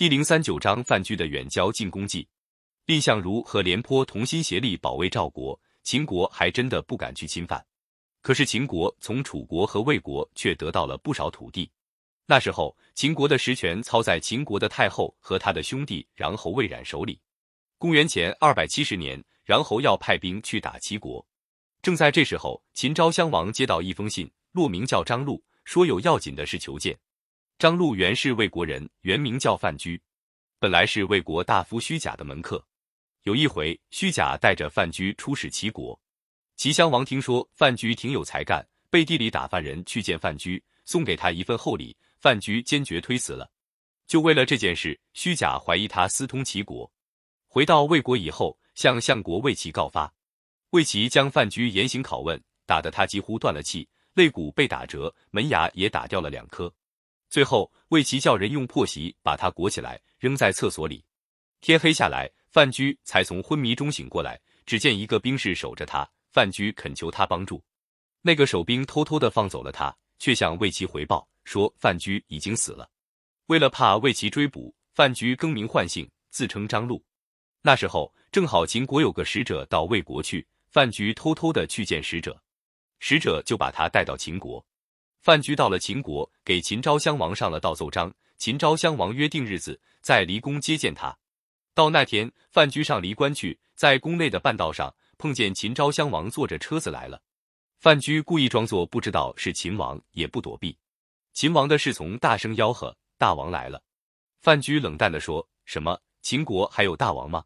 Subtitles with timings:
[0.00, 2.26] 第零三九章范雎的远交近攻计。
[2.86, 7.62] 蔺相如和廉颇同心协力保卫赵国，秦国还真的不敢去侵犯。
[8.22, 11.70] 可是秦国从楚国和魏国却得到了不少土地。
[12.24, 17.20] 那时候，秦国的实权操在秦国的太后和他的兄弟穰侯魏冉手里。
[17.76, 21.22] 公元前二百七十年，穰侯要派兵去打齐国。
[21.82, 26.98] 正在这时候，秦昭襄王接到一封信，落名叫张禄，说有要紧的事求见。
[27.60, 30.00] 张禄原是魏国人，原名叫范雎，
[30.58, 32.66] 本来是魏国大夫虚假的门客。
[33.24, 36.00] 有一回，虚假带着范雎出使齐国，
[36.56, 43.50] 齐襄王听说范雎挺有才干，背地里打发人去见范雎，送给他一份厚礼，范雎坚决推辞了。
[44.06, 46.90] 就为了这件事，虚假怀疑他私通齐国。
[47.46, 50.10] 回到魏国以后，向相国魏齐告发。
[50.70, 56.72] 魏齐将范雎严刑拷问，打得他几乎断了气，肋骨被打折，门牙也打掉了两颗。
[57.30, 61.04] 最后，魏齐叫人用破席把他裹起来，扔在厕所里。
[61.60, 66.08] 天黑下来，范雎才从昏迷中醒过来，只见一个兵士守着他。
[66.32, 67.62] 范雎恳求他帮助，
[68.20, 72.88] 那个守兵偷偷的放走了他，却向魏齐回报说范雎已经死了。
[73.46, 77.04] 为了怕魏齐追捕，范雎更名换姓，自称张禄。
[77.62, 80.46] 那时候正好秦国有个使者到魏国去。
[80.68, 82.40] 范雎偷偷的去见使者，
[83.00, 84.64] 使者就把他带到秦国。
[85.20, 88.12] 范雎到了秦国，给秦昭襄王上了道奏章。
[88.38, 91.18] 秦昭襄王约定日子在离宫接见他。
[91.74, 97.20] 到那天，范雎上离关去，在宫内的半道上碰见秦昭襄王坐着车子来了。
[97.78, 100.76] 范雎故意装作不知道是秦王，也不躲避。
[101.34, 103.82] 秦王的侍从大声吆喝：“大王来了！”
[104.40, 106.00] 范雎冷淡的说：“什么？
[106.22, 107.44] 秦国还有大王吗？”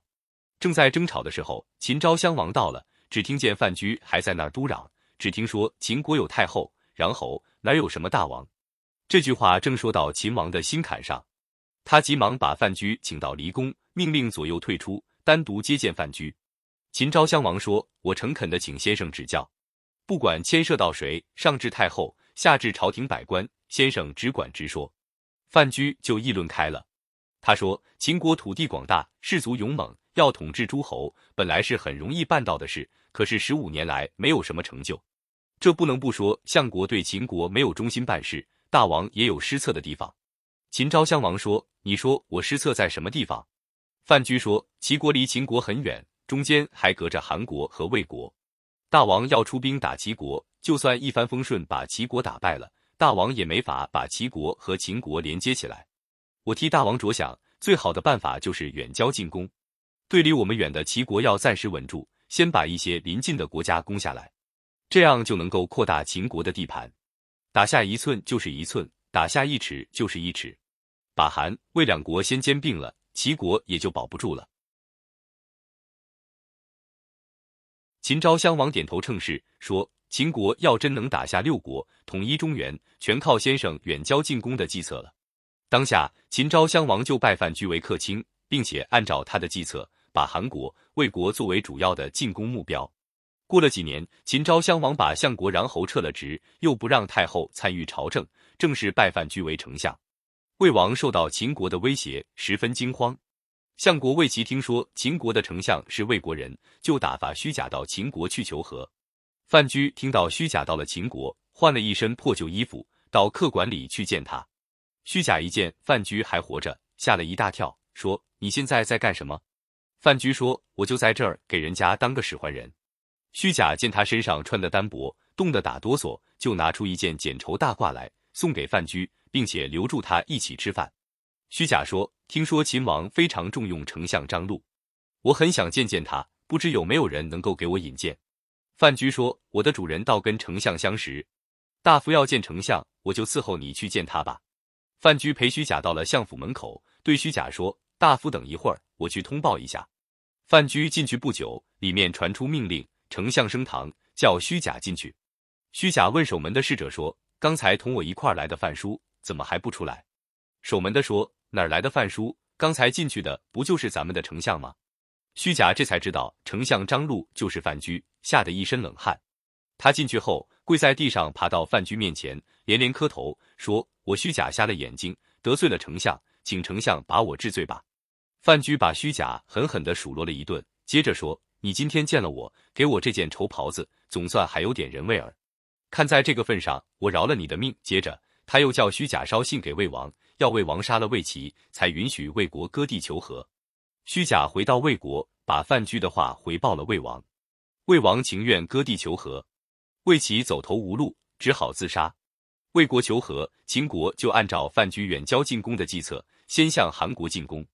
[0.61, 2.87] 正在争吵的时候，秦昭襄王到了。
[3.11, 8.47] 只听见范雎还在那儿嘟嚷，只听说秦国有太后、然后，哪有什么大王？
[9.09, 11.25] 这句话正说到秦王的心坎上，
[11.85, 16.35] 他急忙把范雎请到离宫，命令左右退出，单独接见范雎。
[16.93, 19.51] 秦昭襄王说：“我诚恳的请先生指教，
[20.07, 24.91] 不管牵涉到谁，上至太后，下至朝廷百官，先生只管直说。”
[25.51, 26.87] 范雎就议论开了。
[27.41, 35.01] 他说：“秦国土地广大，士族勇猛，要统治诸侯，本来是很容易办到的事。”可是十五年来没有什么成就，
[35.61, 40.15] 这不能不说相国对秦国没有忠心办事，大王也有失策的地方。
[40.71, 43.47] 秦昭襄王说：“你说我失策在什么地方？”
[44.05, 48.33] 范雎说：“齐国离秦国很远，中间还隔着韩国和魏国。
[48.91, 55.87] 大王要出兵打齐国，就算一帆风顺把齐国打败了，大王也没法把齐国和秦国连接起来。
[56.43, 59.49] 我替大王着想，最好的办法就是远交近攻，
[60.09, 64.33] 对离我们远的齐国要暂时稳住。”先把一些邻近的国家攻下来，
[64.95, 66.89] 这样就能够扩大秦国的地盘。
[67.51, 70.57] 打下一寸就是一寸，打下一尺就是一尺。
[71.17, 74.49] 把韩、魏两国先兼并了，齐国也就保不住了。
[78.03, 85.13] 秦昭襄王点头称是，说：“秦国要真能打下六国，统一中原，全靠先生远交近攻的计策了。”
[85.69, 89.91] 当下，秦昭襄王就拜范雎为客卿，并且按照他的计策。
[90.13, 92.89] 把韩国、魏国作为主要的进攻目标。
[93.55, 98.27] 过了几年，秦昭襄王把相国穰侯撤了职，又不让太后参与朝政，
[98.59, 99.97] 正式拜范雎为丞相。
[100.57, 103.17] 魏王受到秦国的威胁，十分惊慌。
[103.77, 108.91] 相国魏齐听说秦国的丞相是魏国人，就打发虚假到秦国去求和。
[109.47, 114.45] 范雎听到虚假到了秦国，换了一身破旧衣服，到客馆里去见他。
[115.05, 119.41] 虚假一见范雎还活着，吓了一大跳，说：“你现在在干什么？”
[120.03, 122.69] 范雎说：“我就在这儿给人家当个使唤人。”
[123.35, 130.91] 虚假见他身上穿的单薄，冻得打哆嗦，就拿出一件剪绸大褂来送给范雎，并且留住他一起吃饭。
[131.51, 134.63] 虚假说：“听说秦王非常重用丞相张禄，
[135.23, 138.17] 我很想见见他，不知有没有人能够给我引荐。”
[138.77, 141.27] 范雎说：“我的主人倒跟丞相相识，
[141.83, 144.41] 大夫要见丞相，我就伺候你去见他吧。”
[145.01, 149.87] 范雎陪虚假到了相府门口，对虚假说：“大夫等一会儿，我去通报一下。”
[150.47, 155.15] 范雎进去不久，里面传出命令，丞相升堂，叫虚假进去。
[155.71, 160.05] 虚假问守门的侍者说：“刚才同我一块来的范叔怎么还不出来？”
[160.63, 162.37] 守门的说：“哪来的范叔？
[162.57, 164.75] 刚才进去的不就是咱们的丞相吗？”
[165.37, 169.17] 虚假这才知道丞相张禄就是范雎，吓得一身冷汗。
[169.79, 177.81] 他进去后，跪在地上，爬到范雎面前，连连磕头，说：“我虚假瞎了眼睛，得罪了丞相，请丞相把我治罪吧。”
[178.43, 185.35] 范雎把虚假狠狠地数落了一顿，接着说：“你今天见了我，给我这件绸袍子，总算还有点人味儿。
[185.89, 193.49] 看在这个份上，我饶了你的命。”接着他又叫虚假捎信给魏王，要魏王杀了魏齐，才允许魏国割地求和。
[194.05, 197.25] 虚假回到魏国，把范雎的话回报了魏王。
[197.87, 199.47] 魏王情愿割地求和，
[200.03, 202.15] 魏齐走投无路，只好自杀。
[202.73, 207.67] 魏国求和，秦国就按照范雎远交近攻的计策，先向韩国进攻。